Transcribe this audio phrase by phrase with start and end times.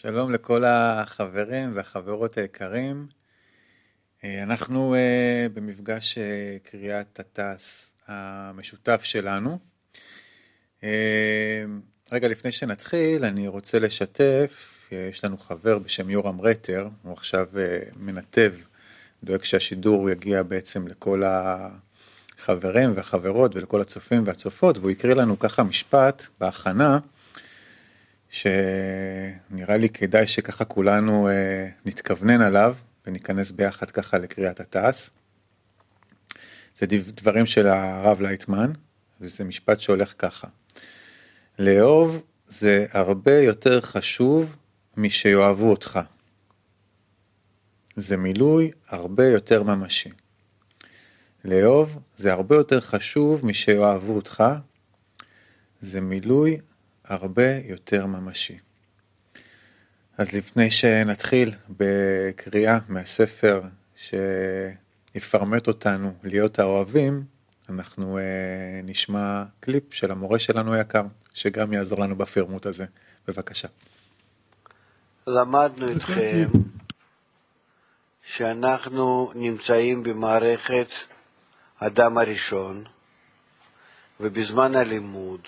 [0.00, 3.06] שלום לכל החברים והחברות היקרים.
[4.24, 9.58] אה, אנחנו אה, במפגש אה, קריאת התעש המשותף שלנו.
[12.12, 17.46] רגע לפני שנתחיל, אני רוצה לשתף, יש לנו חבר בשם יורם רטר, הוא עכשיו
[17.96, 18.54] מנתב,
[19.24, 26.26] דואג שהשידור יגיע בעצם לכל החברים והחברות ולכל הצופים והצופות, והוא הקריא לנו ככה משפט
[26.40, 26.98] בהכנה.
[28.36, 32.76] שנראה לי כדאי שככה כולנו אה, נתכוונן עליו
[33.06, 35.08] וניכנס ביחד ככה לקריאת התעש.
[36.78, 38.72] זה דברים של הרב לייטמן,
[39.20, 40.48] וזה משפט שהולך ככה.
[41.58, 44.56] לאהוב זה הרבה יותר חשוב
[44.96, 46.00] משיאהבו אותך.
[47.96, 50.10] זה מילוי הרבה יותר ממשי.
[51.44, 54.44] לאהוב זה הרבה יותר חשוב משיאהבו אותך.
[55.80, 56.58] זה מילוי
[57.06, 58.58] הרבה יותר ממשי.
[60.18, 63.62] אז לפני שנתחיל בקריאה מהספר
[63.96, 67.24] שיפרמט אותנו להיות האוהבים,
[67.68, 68.20] אנחנו uh,
[68.84, 71.02] נשמע קליפ של המורה שלנו היקר,
[71.34, 72.86] שגם יעזור לנו בפרמוט הזה.
[73.28, 73.68] בבקשה.
[75.26, 76.48] למדנו אתכם
[78.22, 80.88] שאנחנו נמצאים במערכת
[81.78, 82.84] אדם הראשון,
[84.20, 85.40] ובזמן הלימוד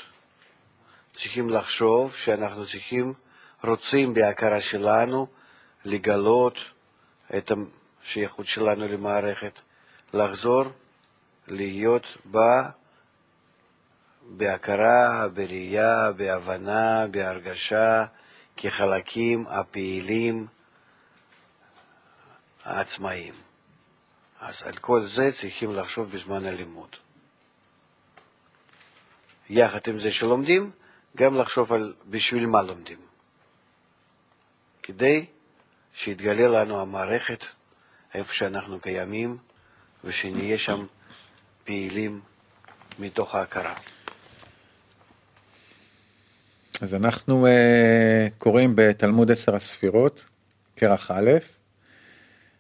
[1.19, 3.15] צריכים לחשוב שאנחנו צריכים,
[3.65, 5.27] רוצים בהכרה שלנו
[5.85, 6.59] לגלות
[7.37, 7.53] את
[8.03, 9.61] השייכות שלנו למערכת,
[10.15, 10.65] לחזור
[11.47, 12.71] להיות בה
[14.23, 18.05] בהכרה, בראייה, בהבנה, בהרגשה,
[18.57, 20.47] כחלקים הפעילים
[22.65, 23.35] העצמאיים.
[24.41, 26.97] אז על כל זה צריכים לחשוב בזמן הלימוד.
[29.51, 30.71] יחד עם זה שלומדים,
[31.17, 32.99] גם לחשוב על בשביל מה לומדים,
[34.83, 35.27] כדי
[35.95, 37.45] שיתגלה לנו המערכת
[38.15, 39.37] איפה שאנחנו קיימים
[40.05, 40.87] ושנהיה שם
[41.65, 42.21] פעילים
[42.99, 43.75] מתוך ההכרה.
[46.81, 47.51] אז אנחנו uh,
[48.39, 50.27] קוראים בתלמוד עשר הספירות,
[50.77, 51.31] כרך א',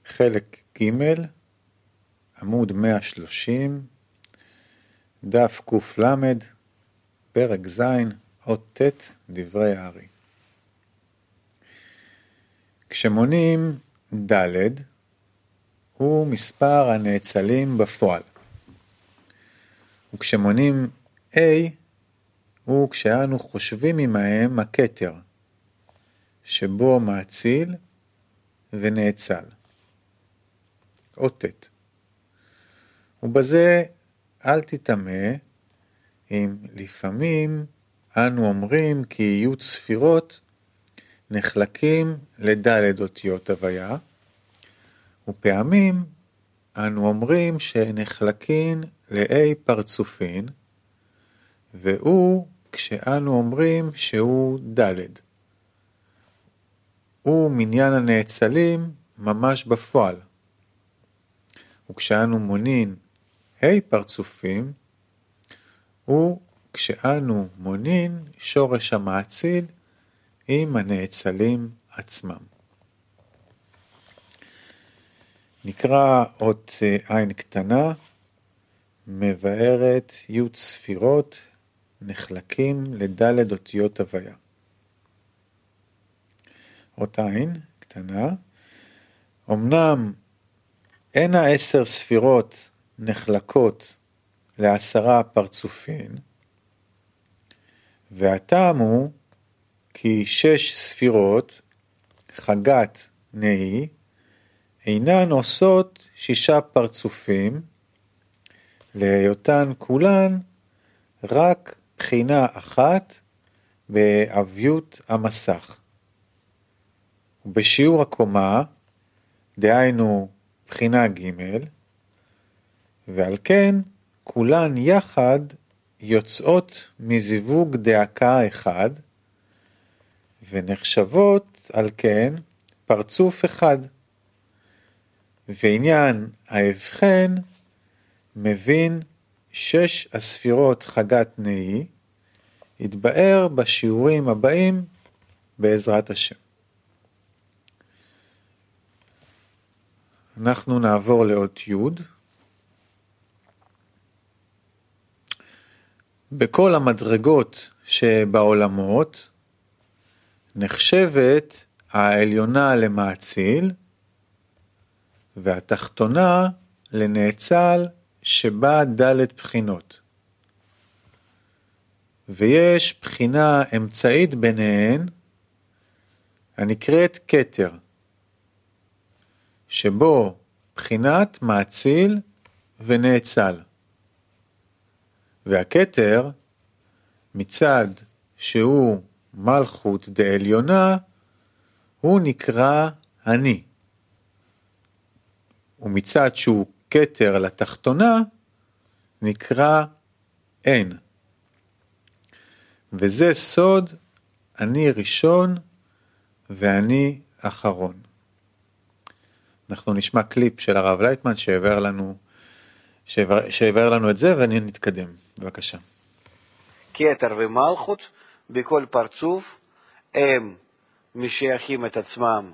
[0.06, 1.15] חלק ג',
[2.43, 3.83] עמוד 130,
[5.25, 6.06] דף קל,
[7.33, 7.83] פרק ז',
[8.48, 10.06] אות ט', דברי הארי.
[12.88, 13.78] כשמונים
[14.32, 14.69] ד'
[15.92, 18.22] הוא מספר הנאצלים בפועל.
[20.14, 20.91] וכשמונים
[21.34, 21.38] A
[22.64, 25.15] הוא כשאנו חושבים עמהם הכתר,
[26.44, 27.75] שבו מאציל
[28.72, 29.44] ונאצל.
[31.16, 31.69] אות ט'.
[33.22, 33.84] ובזה
[34.47, 35.30] אל תטמא
[36.30, 37.66] אם לפעמים
[38.27, 40.41] אנו אומרים כי יהיו צפירות
[41.31, 43.97] נחלקים לדלת אותיות הוויה,
[45.29, 46.05] ופעמים
[46.77, 48.81] אנו אומרים שנחלקים
[49.11, 50.49] לאי פרצופין,
[51.75, 55.21] והוא כשאנו אומרים שהוא דלת.
[57.23, 60.17] הוא מניין הנאצלים ממש בפועל.
[61.91, 62.95] וכשאנו מונין
[63.62, 64.73] ה' פרצופים,
[66.05, 66.41] הוא
[66.73, 69.65] כשאנו מונין שורש המאציל
[70.49, 72.39] עם הנאצלים עצמם.
[75.65, 77.93] נקרא אות אה, עין קטנה,
[79.07, 81.41] מבארת י' ספירות
[82.03, 84.34] נחלקים לדלת אותיות הוויה.
[86.99, 88.28] אות עין קטנה,
[89.51, 90.12] אמנם
[91.15, 92.69] אין העשר ספירות
[92.99, 93.97] נחלקות
[94.59, 96.19] לעשרה פרצופין,
[98.11, 99.11] והטעם הוא
[99.95, 101.61] כי שש ספירות,
[102.33, 103.89] חגת נהי,
[104.87, 107.61] אינן עושות שישה פרצופים,
[108.95, 110.39] להיותן כולן
[111.25, 113.21] רק בחינה אחת
[113.89, 115.79] בעביות המסך.
[117.47, 118.63] ובשיעור הקומה,
[119.59, 120.28] דהיינו
[120.69, 121.31] בחינה ג',
[123.09, 123.75] ועל כן
[124.25, 125.41] כולן יחד
[126.00, 128.91] יוצאות מזיווג דאקה אחד,
[130.50, 132.34] ונחשבות על כן
[132.86, 133.78] פרצוף אחד.
[135.48, 137.34] ועניין ההבחן
[138.36, 139.00] מבין
[139.53, 141.86] שש הספירות חגת נהי,
[142.80, 144.84] יתבאר בשיעורים הבאים
[145.59, 146.36] בעזרת השם.
[150.41, 151.74] אנחנו נעבור לאות י'
[156.33, 159.28] בכל המדרגות שבעולמות
[160.57, 163.71] נחשבת העליונה למאציל,
[165.36, 166.48] והתחתונה
[166.92, 167.86] לנאצל
[168.22, 170.01] שבה ד' בחינות.
[172.28, 175.07] ויש בחינה אמצעית ביניהן,
[176.57, 177.71] הנקראת כתר,
[179.69, 180.36] שבו
[180.77, 182.19] בחינת מאציל
[182.80, 183.67] ונאצל.
[185.48, 186.30] והכתר,
[187.34, 187.89] מצד
[188.36, 189.03] שהוא
[189.34, 190.97] מלכות דעליונה,
[192.00, 192.89] הוא נקרא
[193.27, 193.62] אני.
[195.80, 198.18] ומצד שהוא כתר לתחתונה,
[199.22, 199.84] נקרא
[200.65, 200.92] אין.
[202.92, 203.91] וזה סוד
[204.60, 205.56] אני ראשון
[206.51, 208.01] ואני אחרון.
[209.71, 212.16] אנחנו נשמע קליפ של הרב לייטמן שהעבר לנו,
[213.51, 215.09] שהעבר לנו את זה ואני נתקדם.
[215.39, 215.78] בבקשה.
[216.95, 218.03] כתר ומלכות
[218.51, 219.57] בכל פרצוף
[220.15, 220.55] הם
[221.15, 222.53] משייכים את עצמם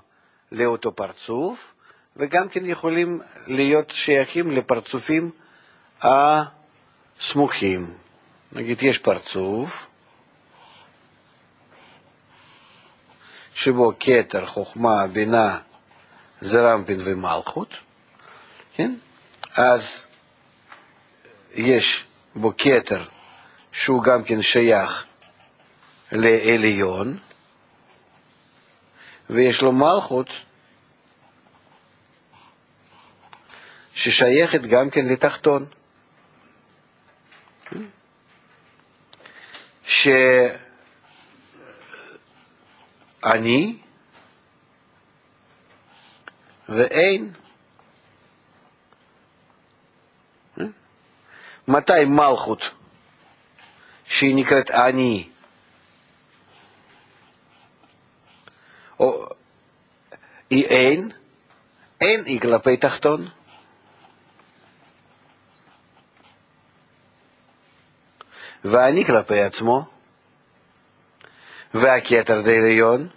[0.52, 1.74] לאותו פרצוף,
[2.16, 5.30] וגם כן יכולים להיות שייכים לפרצופים
[6.02, 7.94] הסמוכים.
[8.52, 9.86] נגיד, יש פרצוף
[13.54, 15.58] שבו כתר, חוכמה, בינה,
[16.40, 17.68] זרמפין ומלכות,
[18.74, 18.94] כן?
[19.54, 20.04] אז
[21.54, 22.04] יש
[22.34, 23.04] בו כתר
[23.72, 25.04] שהוא גם כן שייך
[26.12, 27.18] לעליון,
[29.30, 30.28] ויש לו מלכות
[33.94, 35.66] ששייכת גם כן לתחתון.
[39.84, 40.56] שאני
[46.68, 47.43] ואין.
[51.68, 52.70] מתי מלכות,
[54.04, 55.28] שהיא נקראת אני,
[59.00, 59.26] או
[60.50, 61.10] היא אין,
[62.00, 63.28] אין היא כלפי תחתון.
[68.64, 69.88] ואני כלפי עצמו,
[71.74, 73.08] והכתר דעליון,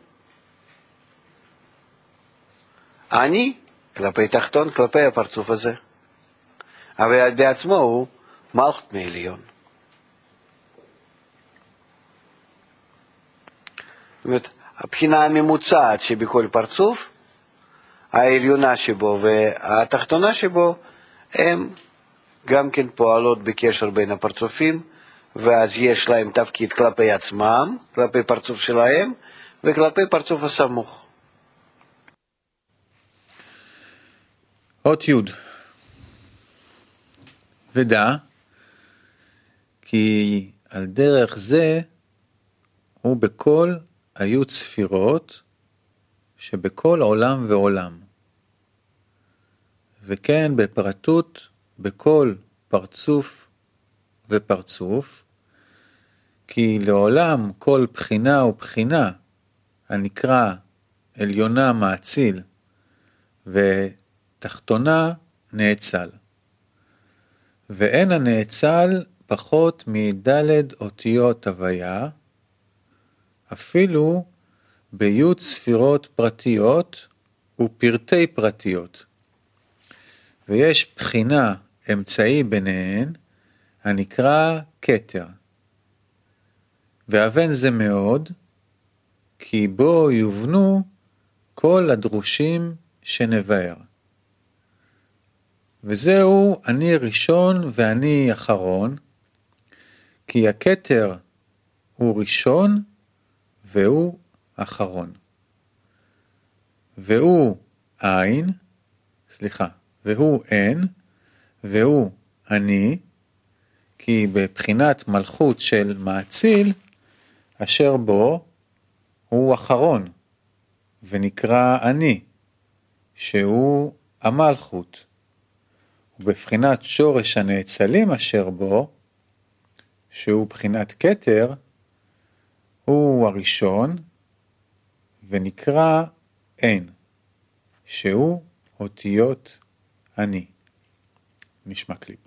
[3.12, 3.54] אני
[3.98, 5.74] כלפי תחתון, כלפי הפרצוף הזה.
[7.00, 8.08] אבל בעצמו הוא
[8.54, 9.40] מלכות מעליון.
[14.18, 17.10] זאת אומרת, הבחינה הממוצעת שבכל פרצוף,
[18.12, 20.76] העליונה שבו והתחתונה שבו,
[21.34, 21.70] הם
[22.46, 24.82] גם כן פועלות בקשר בין הפרצופים,
[25.36, 29.14] ואז יש להם תפקיד כלפי עצמם, כלפי פרצוף שלהם,
[29.64, 31.06] וכלפי פרצוף הסמוך.
[34.86, 35.14] אות י'
[37.76, 38.27] ודע
[39.90, 41.82] כי על דרך זה
[43.02, 43.76] הוא בכל
[44.16, 45.42] היו צפירות
[46.38, 48.00] שבכל עולם ועולם.
[50.04, 51.48] וכן בפרטות
[51.80, 52.36] בכל
[52.68, 53.50] פרצוף
[54.30, 55.24] ופרצוף,
[56.48, 59.12] כי לעולם כל בחינה ובחינה
[59.90, 60.54] הנקרא
[61.18, 62.42] עליונה מאציל
[63.48, 65.14] ותחתונה
[65.54, 66.10] נאצל.
[67.70, 72.10] ואין הנאצל פחות מדלת אותיות הוויה,
[73.54, 74.26] אפילו
[74.94, 77.08] בי' ספירות פרטיות
[77.60, 79.06] ופרטי פרטיות.
[80.50, 81.56] ויש בחינה
[81.94, 83.14] אמצעי ביניהן,
[83.84, 85.26] הנקרא כתר.
[87.10, 88.30] ואבן זה מאוד,
[89.40, 90.84] כי בו יובנו
[91.54, 93.76] כל הדרושים שנבער.
[95.84, 98.96] וזהו אני ראשון ואני אחרון,
[100.28, 101.16] כי הכתר
[101.94, 102.84] הוא ראשון
[103.66, 104.18] והוא
[104.56, 105.14] אחרון.
[106.98, 107.58] והוא
[108.04, 108.46] אין,
[109.32, 109.68] סליחה,
[110.06, 110.82] והוא אין,
[111.64, 112.12] והוא
[112.52, 112.98] אני,
[113.98, 116.74] כי בבחינת מלכות של מאציל,
[117.58, 118.46] אשר בו
[119.30, 120.12] הוא אחרון,
[121.04, 122.20] ונקרא אני,
[123.16, 125.04] שהוא המלכות.
[126.20, 128.92] ובבחינת שורש הנאצלים אשר בו,
[130.18, 131.54] שהוא בחינת כתר,
[132.86, 133.96] הוא הראשון,
[135.30, 136.04] ונקרא
[136.60, 136.90] אין,
[137.86, 138.42] שהוא
[138.80, 139.58] אותיות
[140.18, 140.46] אני.
[141.66, 142.20] נשמע קליפ.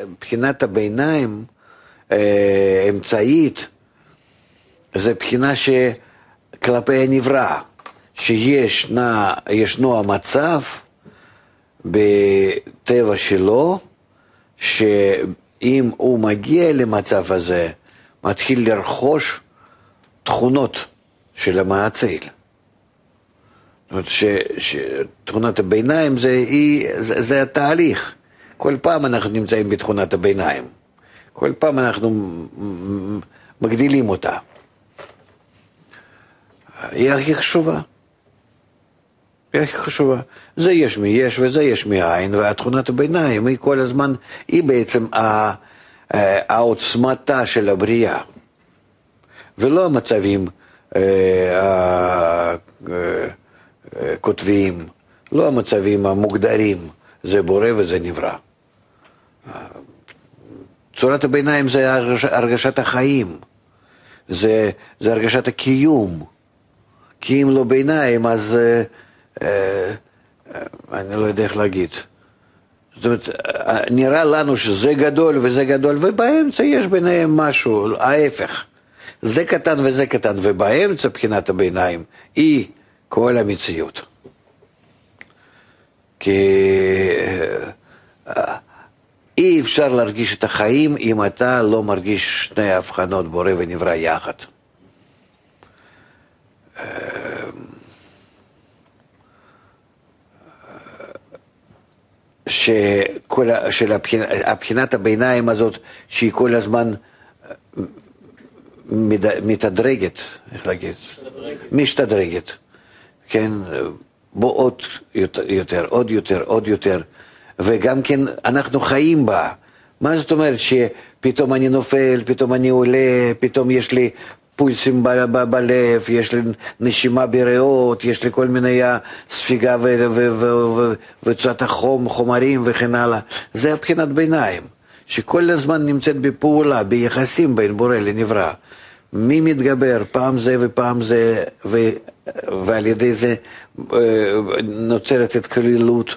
[0.00, 1.44] מבחינת הביניים,
[2.12, 3.66] אה, אמצעית,
[4.94, 7.60] זה בחינה שכלפי הנברא,
[8.14, 10.60] שישנו המצב
[11.84, 13.80] בטבע שלו,
[15.60, 17.68] שאם הוא מגיע למצב הזה,
[18.24, 19.40] מתחיל לרכוש
[20.22, 20.84] תכונות
[21.34, 22.20] של המעציל.
[22.22, 24.06] זאת אומרת
[24.58, 28.14] שתכונת הביניים זה, היא, זה, זה התהליך.
[28.56, 30.64] כל פעם אנחנו נמצאים בתכונת הביניים.
[31.32, 32.30] כל פעם אנחנו
[33.60, 34.38] מגדילים אותה.
[36.90, 37.80] היא הכי חשובה.
[39.52, 40.20] היא חשובה.
[40.56, 44.14] זה יש מיש וזה יש מאין, והתכונת הביניים היא כל הזמן,
[44.48, 45.06] היא בעצם
[46.48, 48.20] העוצמתה של הבריאה.
[49.58, 50.48] ולא המצבים
[54.12, 54.86] הכותביים,
[55.32, 56.78] לא המצבים המוגדרים,
[57.22, 58.32] זה בורא וזה נברא.
[60.96, 63.38] צורת הביניים זה הרגשת החיים,
[64.28, 66.24] זה, זה הרגשת הקיום.
[67.20, 68.82] כי אם לא ביניים, אז אה, אה,
[70.92, 71.90] אני לא יודע איך להגיד.
[72.96, 73.28] זאת אומרת,
[73.90, 78.64] נראה לנו שזה גדול וזה גדול, ובאמצע יש ביניהם משהו, ההפך.
[79.22, 82.04] זה קטן וזה קטן, ובאמצע, בחינת הביניים,
[82.36, 82.66] היא
[83.08, 84.02] כל המציאות.
[86.20, 86.40] כי
[88.28, 88.56] אה,
[89.38, 94.32] אי אפשר להרגיש את החיים אם אתה לא מרגיש שני הבחנות בורא ונברא יחד.
[102.46, 106.92] שכל, של הבחינת, הבחינת הביניים הזאת, שהיא כל הזמן
[109.42, 110.18] מתדרגת,
[110.52, 110.94] איך להגיד?
[111.72, 112.52] משתדרגת,
[113.28, 113.50] כן,
[114.32, 114.82] בוא עוד
[115.48, 117.00] יותר, עוד יותר, עוד יותר,
[117.58, 119.52] וגם כן אנחנו חיים בה.
[120.00, 124.10] מה זאת אומרת שפתאום אני נופל, פתאום אני עולה, פתאום יש לי
[124.56, 126.40] פולסים ב- ב- בלב, יש לי
[126.80, 128.80] נשימה בריאות, יש לי כל מיני
[129.30, 129.76] ספיגה
[131.22, 133.20] וצאת החום, חומרים וכן הלאה.
[133.54, 134.62] זה הבחינת ביניים,
[135.06, 138.52] שכל הזמן נמצאת בפעולה, ביחסים בין בורא לנברא.
[139.12, 141.78] מי מתגבר, פעם זה ופעם זה, ו,
[142.64, 143.34] ועל ידי זה
[143.92, 143.98] אה,
[144.62, 146.16] נוצרת התקללות,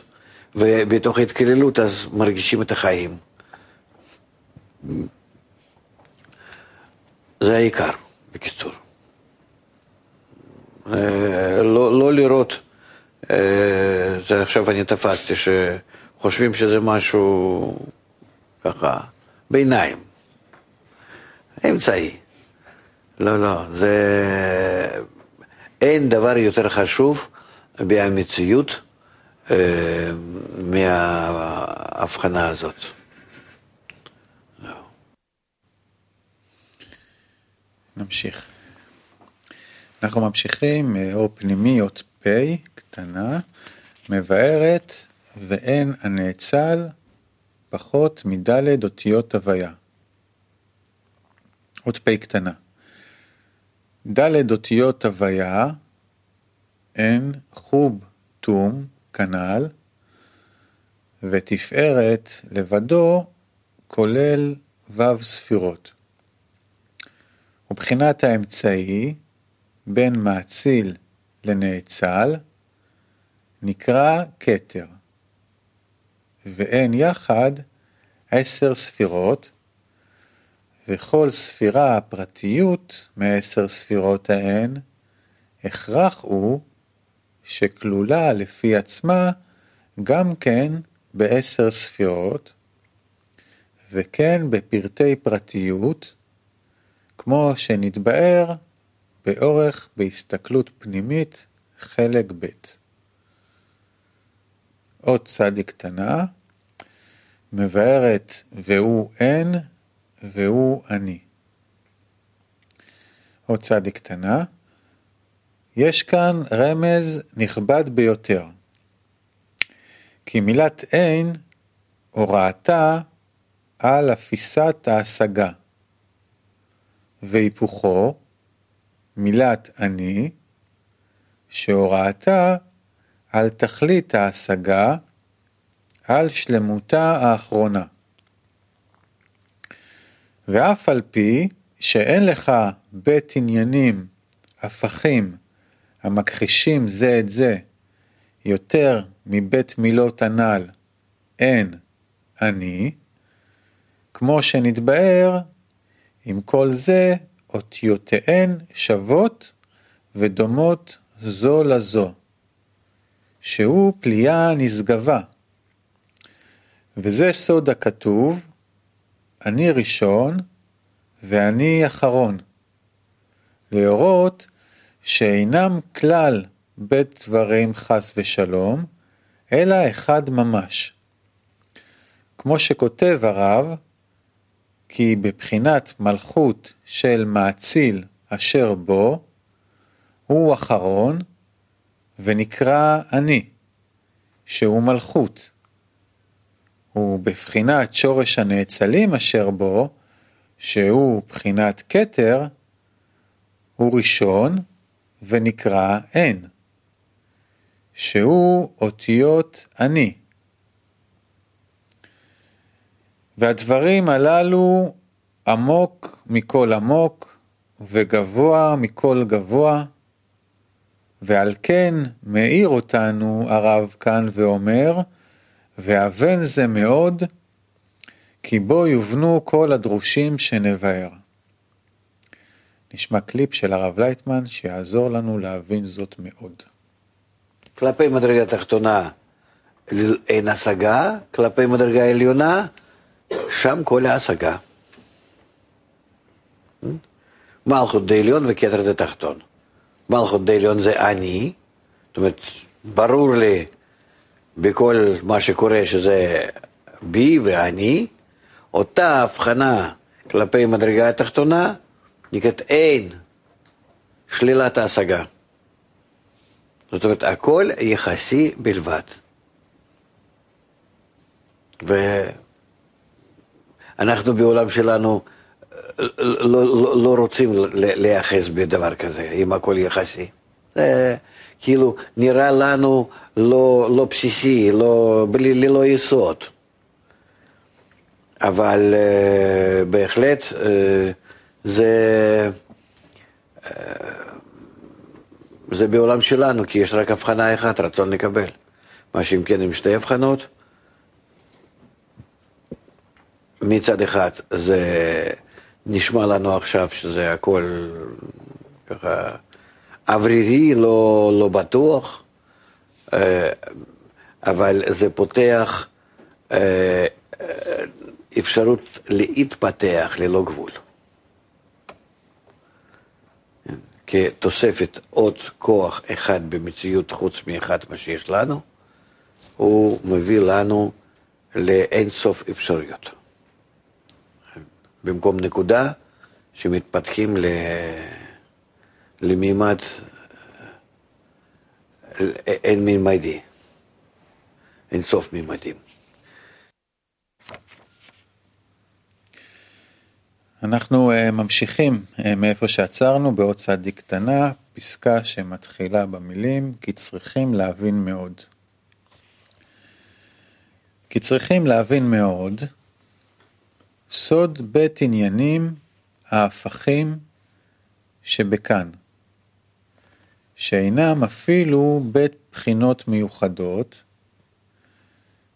[0.55, 3.17] ובתוך ההתקללות אז מרגישים את החיים.
[7.43, 7.89] זה העיקר.
[8.39, 8.71] בקיצור.
[10.93, 12.59] אה, לא, לא לראות,
[13.31, 13.37] אה,
[14.27, 17.79] זה עכשיו אני תפסתי, שחושבים שזה משהו
[18.63, 18.99] ככה,
[19.51, 19.97] ביניים,
[21.69, 22.17] אמצעי.
[23.19, 25.01] לא, לא, זה...
[25.81, 27.27] אין דבר יותר חשוב
[27.79, 28.79] במציאות
[29.51, 29.57] אה,
[30.63, 32.75] מההבחנה הזאת.
[37.99, 38.45] נמשיך.
[40.03, 42.27] אנחנו ממשיכים, אור פנימי, אות פ'
[42.75, 43.39] קטנה,
[44.09, 44.93] מבארת
[45.37, 46.87] ואין הנאצל
[47.69, 49.71] פחות מדלת אותיות הוויה.
[51.85, 52.51] אות פ' קטנה.
[54.05, 55.67] דלת אותיות הוויה
[56.95, 58.05] הן חוב
[58.39, 59.67] תום כנ"ל,
[61.23, 63.25] ותפארת לבדו
[63.87, 64.55] כולל
[64.89, 65.98] ו' ספירות.
[67.71, 69.15] ובחינת האמצעי
[69.87, 70.95] בין מאציל
[71.43, 72.35] לנאצל
[73.61, 74.85] נקרא כתר,
[76.45, 77.51] ואין יחד
[78.31, 79.51] עשר ספירות,
[80.87, 84.73] וכל ספירה הפרטיות מעשר ספירות ההן,
[85.63, 86.61] הכרח הוא
[87.43, 89.31] שכלולה לפי עצמה
[90.03, 90.73] גם כן
[91.13, 92.53] בעשר ספירות,
[93.91, 96.15] וכן בפרטי פרטיות,
[97.21, 98.53] כמו שנתבאר
[99.25, 101.45] באורך בהסתכלות פנימית
[101.79, 102.45] חלק ב'.
[105.01, 106.25] עוד צדיק קטנה,
[107.53, 109.55] מבארת והוא אין
[110.23, 111.19] והוא אני.
[113.45, 114.43] עוד צדיק קטנה,
[115.75, 118.45] יש כאן רמז נכבד ביותר.
[120.25, 121.33] כי מילת אין
[122.11, 122.99] הוראתה
[123.79, 125.51] על אפיסת ההשגה.
[127.23, 128.15] והיפוכו,
[129.17, 130.29] מילת אני,
[131.49, 132.57] שהוראתה
[133.31, 134.95] על תכלית ההשגה,
[136.03, 137.83] על שלמותה האחרונה.
[140.47, 141.49] ואף על פי
[141.79, 142.51] שאין לך
[142.91, 144.07] בית עניינים
[144.61, 145.35] הפכים
[146.03, 147.57] המכחישים זה את זה
[148.45, 150.69] יותר מבית מילות הנ"ל
[151.39, 151.73] אין
[152.41, 152.91] אני,
[154.13, 155.39] כמו שנתבאר
[156.29, 157.15] עם כל זה,
[157.53, 159.51] אותיותיהן שוות
[160.15, 162.13] ודומות זו לזו,
[163.41, 165.19] שהוא פליאה נשגבה.
[166.97, 168.47] וזה סוד הכתוב,
[169.45, 170.37] אני ראשון
[171.23, 172.37] ואני אחרון,
[173.71, 174.47] להורות
[175.03, 176.45] שאינם כלל
[176.77, 178.85] בית דברים חס ושלום,
[179.51, 180.93] אלא אחד ממש.
[182.37, 183.75] כמו שכותב הרב,
[184.89, 189.23] כי בבחינת מלכות של מאציל אשר בו,
[190.27, 191.19] הוא אחרון,
[192.19, 193.45] ונקרא אני,
[194.45, 195.49] שהוא מלכות.
[196.95, 199.89] ובבחינת שורש הנאצלים אשר בו,
[200.57, 202.47] שהוא בחינת כתר,
[203.75, 204.57] הוא ראשון
[205.21, 206.45] ונקרא אין,
[207.93, 210.18] שהוא אותיות אני.
[213.39, 214.93] והדברים הללו
[215.47, 217.37] עמוק מכל עמוק
[217.81, 219.83] וגבוה מכל גבוה,
[221.21, 224.97] ועל כן מאיר אותנו הרב כאן ואומר,
[225.77, 227.23] ואבן זה מאוד,
[228.43, 231.09] כי בו יובנו כל הדרושים שנבער.
[232.93, 236.63] נשמע קליפ של הרב לייטמן שיעזור לנו להבין זאת מאוד.
[237.77, 239.09] כלפי מדרגה תחתונה
[240.27, 242.67] אין השגה, כלפי מדרגה עליונה,
[243.49, 244.57] שם כל ההשגה.
[247.65, 249.39] מלכות דעליון וכתר דתחתון.
[250.09, 251.53] מלכות דעליון זה אני,
[252.07, 252.41] זאת אומרת,
[252.83, 253.65] ברור לי
[254.57, 256.45] בכל מה שקורה שזה
[257.01, 258.07] בי ואני,
[258.73, 259.93] אותה הבחנה
[260.29, 261.73] כלפי מדרגה התחתונה
[262.33, 263.09] נקראת אין,
[264.37, 265.23] שלילת ההשגה.
[266.91, 269.01] זאת אומרת, הכל יחסי בלבד.
[273.99, 275.21] ואנחנו בעולם שלנו
[275.99, 280.27] לא, לא, לא רוצים להיאחז בדבר כזה, אם הכל יחסי.
[280.75, 281.15] זה
[281.59, 286.35] כאילו נראה לנו לא, לא בסיסי, לא, בלי, ללא יסוד.
[288.41, 290.55] אבל uh, בהחלט uh,
[291.63, 292.49] זה,
[293.63, 293.69] uh,
[295.71, 298.49] זה בעולם שלנו, כי יש רק הבחנה אחת, רצון לקבל.
[299.13, 300.47] מה שאם כן עם שתי הבחנות,
[303.61, 304.79] מצד אחד זה
[305.85, 307.89] נשמע לנו עכשיו שזה הכל
[308.87, 309.29] ככה
[310.09, 312.23] אוורירי, לא, לא בטוח,
[314.43, 315.87] אבל זה פותח
[318.39, 320.71] אפשרות להתפתח ללא גבול.
[324.07, 328.59] כתוספת עוד כוח אחד במציאות חוץ מאחד מה שיש לנו,
[329.57, 330.91] הוא מביא לנו
[331.55, 333.18] לאין סוף אפשרויות.
[335.03, 335.91] במקום נקודה
[336.53, 337.37] שמתפתחים
[339.21, 339.77] למימד
[342.47, 343.39] אין מימדי,
[344.91, 345.75] אין סוף מימדים.
[350.63, 358.05] אנחנו uh, ממשיכים uh, מאיפה שעצרנו בעוד צדיק קטנה, פסקה שמתחילה במילים כי צריכים להבין
[358.05, 358.41] מאוד.
[361.09, 362.61] כי צריכים להבין מאוד
[364.09, 365.75] סוד בית עניינים
[366.27, 367.17] ההפכים
[368.23, 368.89] שבכאן,
[370.55, 374.03] שאינם אפילו בית בחינות מיוחדות,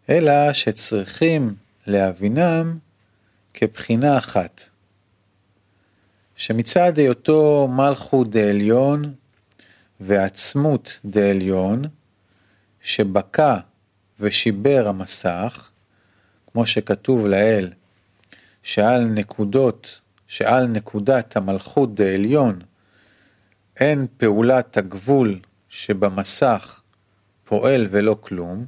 [0.10, 1.56] אלא שצריכים
[1.88, 2.78] להבינם
[3.54, 4.62] כבחינה אחת.
[6.36, 9.14] שמצד היותו מלכות דעליון
[10.00, 11.82] ועצמות דעליון,
[12.82, 13.58] שבקע
[14.20, 15.70] ושיבר המסך,
[16.48, 17.70] כמו שכתוב לאל,
[18.64, 22.60] שעל נקודות, שעל נקודת המלכות דעליון,
[23.80, 26.82] אין פעולת הגבול שבמסך
[27.44, 28.66] פועל ולא כלום,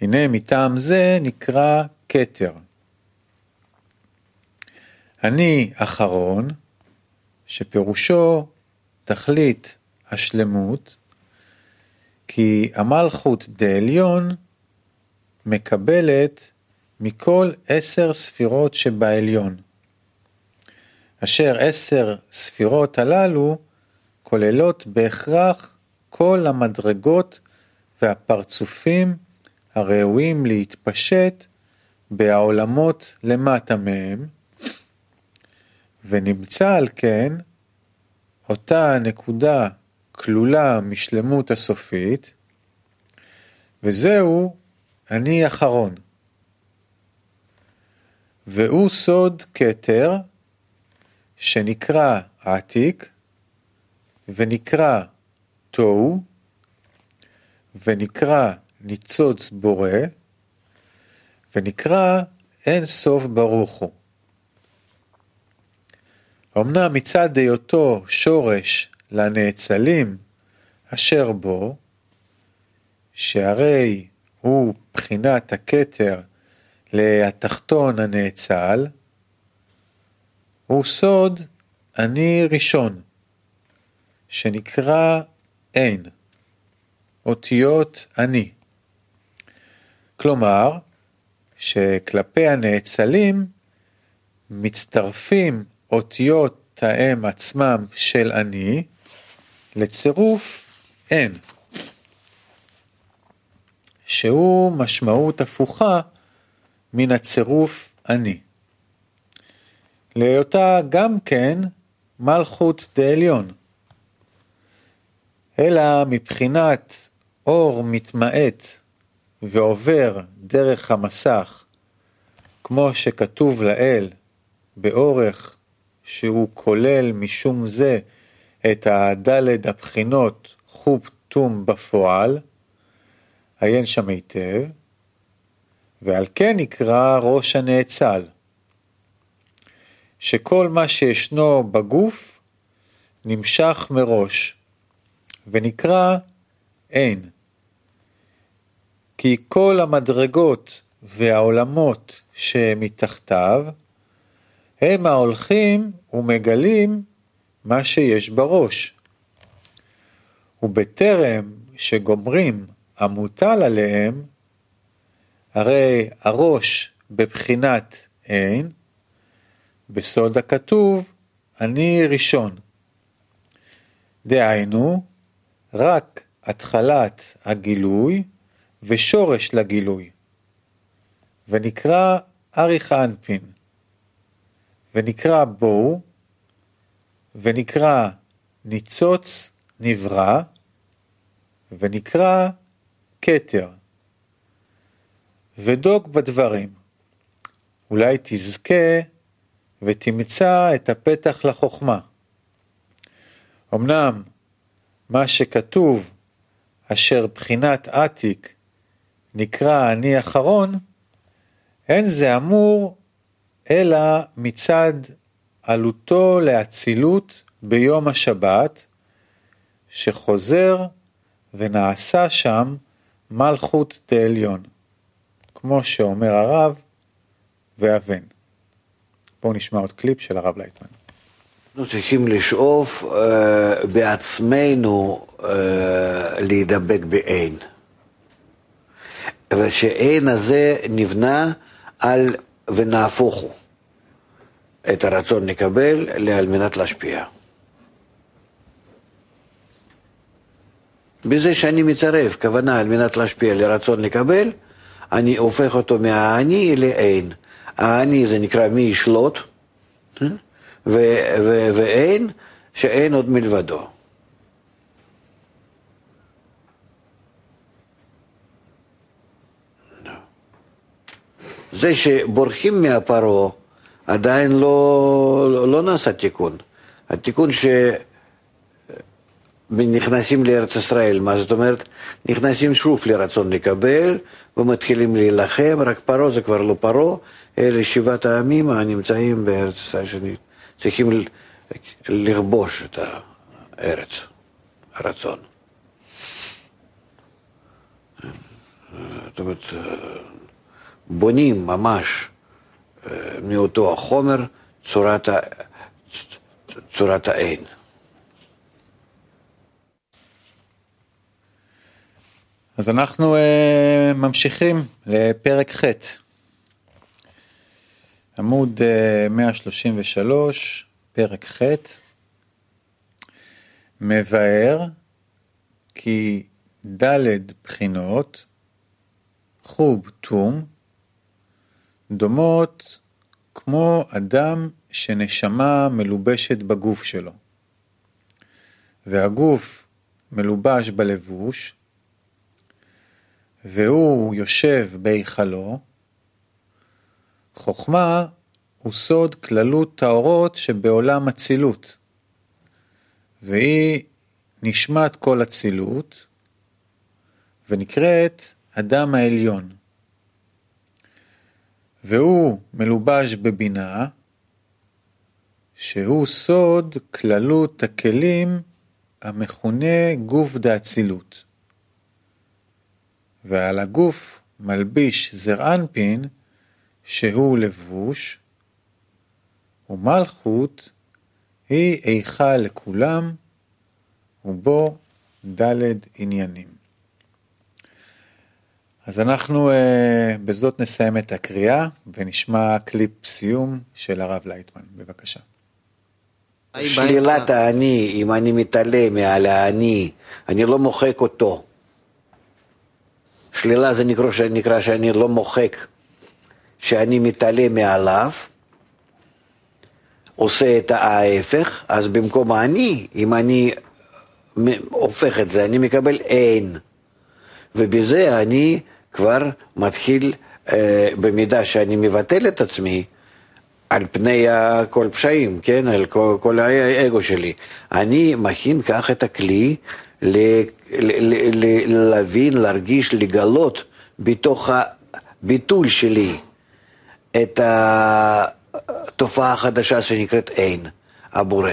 [0.00, 2.52] הנה מטעם זה נקרא כתר.
[5.24, 6.48] אני אחרון,
[7.46, 8.48] שפירושו
[9.04, 9.76] תכלית
[10.10, 10.96] השלמות,
[12.28, 14.30] כי המלכות דעליון
[15.46, 16.50] מקבלת
[17.00, 19.56] מכל עשר ספירות שבעליון,
[21.24, 23.58] אשר עשר ספירות הללו
[24.22, 27.40] כוללות בהכרח כל המדרגות
[28.02, 29.16] והפרצופים
[29.74, 31.44] הראויים להתפשט
[32.10, 34.26] בעולמות למטה מהם,
[36.04, 37.32] ונמצא על כן
[38.48, 39.68] אותה נקודה
[40.12, 42.34] כלולה משלמות הסופית,
[43.82, 44.56] וזהו
[45.10, 45.94] אני אחרון.
[48.52, 50.16] והוא סוד כתר
[51.36, 53.08] שנקרא עתיק
[54.28, 55.02] ונקרא
[55.70, 56.22] תוהו
[57.86, 59.90] ונקרא ניצוץ בורא
[61.56, 62.22] ונקרא
[62.66, 63.92] אין סוף ברוך הוא.
[66.58, 70.16] אמנם מצד היותו שורש לנאצלים
[70.94, 71.76] אשר בו,
[73.12, 74.06] שהרי
[74.40, 76.20] הוא בחינת הכתר
[76.92, 78.86] להתחתון הנאצל,
[80.66, 81.40] הוא סוד
[81.98, 83.00] אני ראשון,
[84.28, 85.20] שנקרא
[85.74, 86.02] אין,
[87.26, 88.50] אותיות אני.
[90.16, 90.78] כלומר,
[91.56, 93.46] שכלפי הנאצלים
[94.50, 98.82] מצטרפים אותיות האם עצמם של אני
[99.76, 100.66] לצירוף
[101.10, 101.32] אין,
[104.06, 106.00] שהוא משמעות הפוכה
[106.94, 108.40] מן הצירוף אני.
[110.16, 111.58] להיותה גם כן
[112.20, 113.50] מלכות דעליון,
[115.58, 117.08] אלא מבחינת
[117.46, 118.66] אור מתמעט
[119.42, 121.64] ועובר דרך המסך,
[122.64, 124.08] כמו שכתוב לאל,
[124.76, 125.56] באורך
[126.04, 127.98] שהוא כולל משום זה
[128.70, 132.38] את הדלת הבחינות חוב תום בפועל,
[133.60, 134.62] עיין שם היטב,
[136.02, 138.22] ועל כן נקרא ראש הנאצל,
[140.18, 142.40] שכל מה שישנו בגוף
[143.24, 144.56] נמשך מראש,
[145.46, 146.16] ונקרא
[146.90, 147.30] אין.
[149.18, 153.66] כי כל המדרגות והעולמות שמתחתיו,
[154.80, 157.02] הם ההולכים ומגלים
[157.64, 158.94] מה שיש בראש.
[160.62, 162.66] ובטרם שגומרים
[162.98, 164.22] המוטל עליהם,
[165.54, 168.70] הרי הראש בבחינת אין,
[169.90, 171.12] בסוד הכתוב,
[171.60, 172.56] אני ראשון.
[174.26, 175.04] דהיינו,
[175.74, 178.22] רק התחלת הגילוי
[178.82, 180.10] ושורש לגילוי,
[181.48, 182.18] ונקרא
[182.58, 183.42] אריך אנפין,
[184.94, 186.00] ונקרא בואו,
[187.34, 188.08] ונקרא
[188.64, 190.42] ניצוץ נברא,
[191.78, 192.48] ונקרא
[193.22, 193.79] כתר.
[195.62, 196.68] ודוק בדברים,
[197.90, 199.00] אולי תזכה
[199.82, 202.00] ותמצא את הפתח לחוכמה.
[203.74, 204.22] אמנם
[205.08, 206.10] מה שכתוב
[206.88, 208.54] אשר בחינת עתיק
[209.34, 210.78] נקרא אני אחרון,
[211.88, 212.96] אין זה אמור
[213.70, 213.98] אלא
[214.36, 214.94] מצד
[215.62, 218.86] עלותו לאצילות ביום השבת,
[219.90, 220.86] שחוזר
[221.54, 222.76] ונעשה שם
[223.30, 224.62] מלכות דעליון,
[225.60, 226.80] כמו שאומר הרב
[227.78, 228.22] ואבן.
[229.42, 230.88] בואו נשמע עוד קליפ של הרב לייטמן.
[231.68, 235.42] אנחנו צריכים לשאוף uh, בעצמנו uh,
[236.38, 237.56] להידבק בעין.
[239.54, 241.52] ושעין הזה נבנה
[241.98, 242.36] על
[242.68, 243.50] ונהפוך הוא.
[244.92, 247.24] את הרצון נקבל על מנת להשפיע.
[251.24, 254.52] בזה שאני מצרף כוונה על מנת להשפיע לרצון לקבל,
[255.12, 257.32] אני הופך אותו מהאני לאין.
[257.76, 259.38] האני זה נקרא מי ישלוט,
[260.22, 260.26] אה?
[260.86, 262.28] ואין,
[262.74, 263.86] שאין עוד מלבדו.
[271.72, 273.50] זה שבורחים מהפרעה
[274.06, 276.56] עדיין לא, לא, לא נעשה תיקון.
[277.10, 277.50] התיקון
[279.76, 281.88] שנכנסים לארץ ישראל, מה זאת אומרת?
[282.28, 284.18] נכנסים שוב לרצון לקבל
[284.56, 287.16] ומתחילים להילחם, רק פרעה זה כבר לא פרעה,
[287.58, 290.04] אלה שבעת העמים הנמצאים בארץ ישראל
[290.78, 291.10] שצריכים
[292.08, 292.98] לכבוש את
[293.78, 294.20] הארץ,
[294.94, 295.38] הרצון.
[299.24, 299.64] זאת אומרת,
[301.10, 302.28] בונים ממש
[303.06, 304.36] אה, מאותו החומר
[304.84, 305.28] צורת.
[306.92, 307.64] צורת האין.
[312.80, 315.84] אז אנחנו uh, ממשיכים לפרק ח',
[318.38, 321.62] עמוד uh, 133, פרק ח',
[324.00, 324.86] מבאר
[325.94, 326.42] כי
[327.02, 328.44] ד' בחינות,
[329.64, 330.64] חוב תום,
[332.10, 332.98] דומות
[333.54, 337.32] כמו אדם שנשמה מלובשת בגוף שלו,
[339.06, 339.86] והגוף
[340.32, 341.74] מלובש בלבוש,
[343.64, 345.78] והוא יושב בהיכלו,
[347.54, 348.26] חוכמה
[348.78, 351.96] הוא סוד כללות טהורות שבעולם אצילות,
[353.42, 354.02] והיא
[354.62, 356.26] נשמת כל אצילות,
[357.70, 358.42] ונקראת
[358.72, 359.68] אדם העליון.
[362.04, 364.06] והוא מלובש בבינה,
[365.74, 368.60] שהוא סוד כללות הכלים
[369.22, 371.49] המכונה גוף דאצילות.
[373.44, 376.24] ועל הגוף מלביש זרענפין
[377.04, 378.38] שהוא לבוש,
[379.90, 380.90] ומלכות
[381.68, 383.34] היא איכה לכולם,
[384.44, 384.96] ובו
[385.60, 386.68] ד' עניינים.
[389.06, 389.72] אז אנחנו uh,
[390.44, 395.40] בזאת נסיים את הקריאה ונשמע קליפ סיום של הרב לייטמן, בבקשה.
[396.80, 400.10] שלילת האני, אם אני מתעלה מעל האני,
[400.48, 401.64] אני לא מוחק אותו.
[403.52, 405.76] שלילה זה נקרא, נקרא שאני לא מוחק,
[406.78, 408.30] שאני מתעלה מעליו,
[410.36, 413.70] עושה את ההפך, אז במקום האני, אם אני
[414.90, 416.76] הופך את זה, אני מקבל אין.
[417.74, 418.80] ובזה אני
[419.12, 419.38] כבר
[419.76, 420.32] מתחיל,
[420.72, 423.04] אה, במידה שאני מבטל את עצמי,
[423.90, 424.46] על פני
[424.90, 427.52] כל פשעים, כן, על כל, כל האגו שלי.
[427.92, 429.76] אני מכין כך את הכלי
[431.86, 433.84] להבין, להרגיש, לגלות
[434.18, 434.70] בתוך
[435.42, 436.36] הביטול שלי
[437.36, 440.86] את התופעה החדשה שנקראת אין,
[441.32, 441.72] הבורא.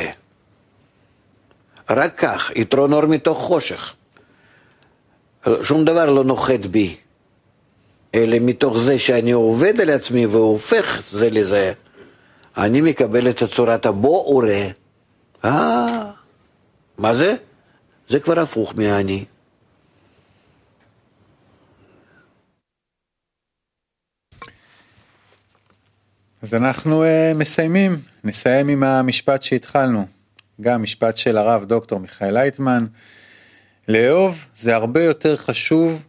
[1.90, 3.94] רק כך, יתרון אור מתוך חושך.
[5.64, 6.96] שום דבר לא נוחת בי,
[8.16, 11.74] אלא מתוך זה שאני עובד על עצמי והופך זה לזה.
[12.58, 14.70] אני מקבל את צורת הבוא וראה.
[15.46, 16.12] אה,
[16.98, 17.36] מה זה?
[18.10, 19.26] זה כבר הפוך מהאני.
[26.42, 30.08] אז אנחנו uh, מסיימים, נסיים עם המשפט שהתחלנו,
[30.62, 32.86] גם משפט של הרב דוקטור מיכאל לייטמן,
[33.88, 36.06] לאהוב זה הרבה יותר חשוב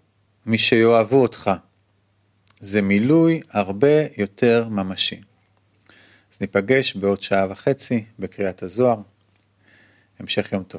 [0.47, 1.51] משיאהבו אותך,
[2.61, 5.21] זה מילוי הרבה יותר ממשי.
[6.41, 9.01] ניפגש בעוד שעה וחצי בקריאת הזוהר.
[10.19, 10.77] המשך יום טוב.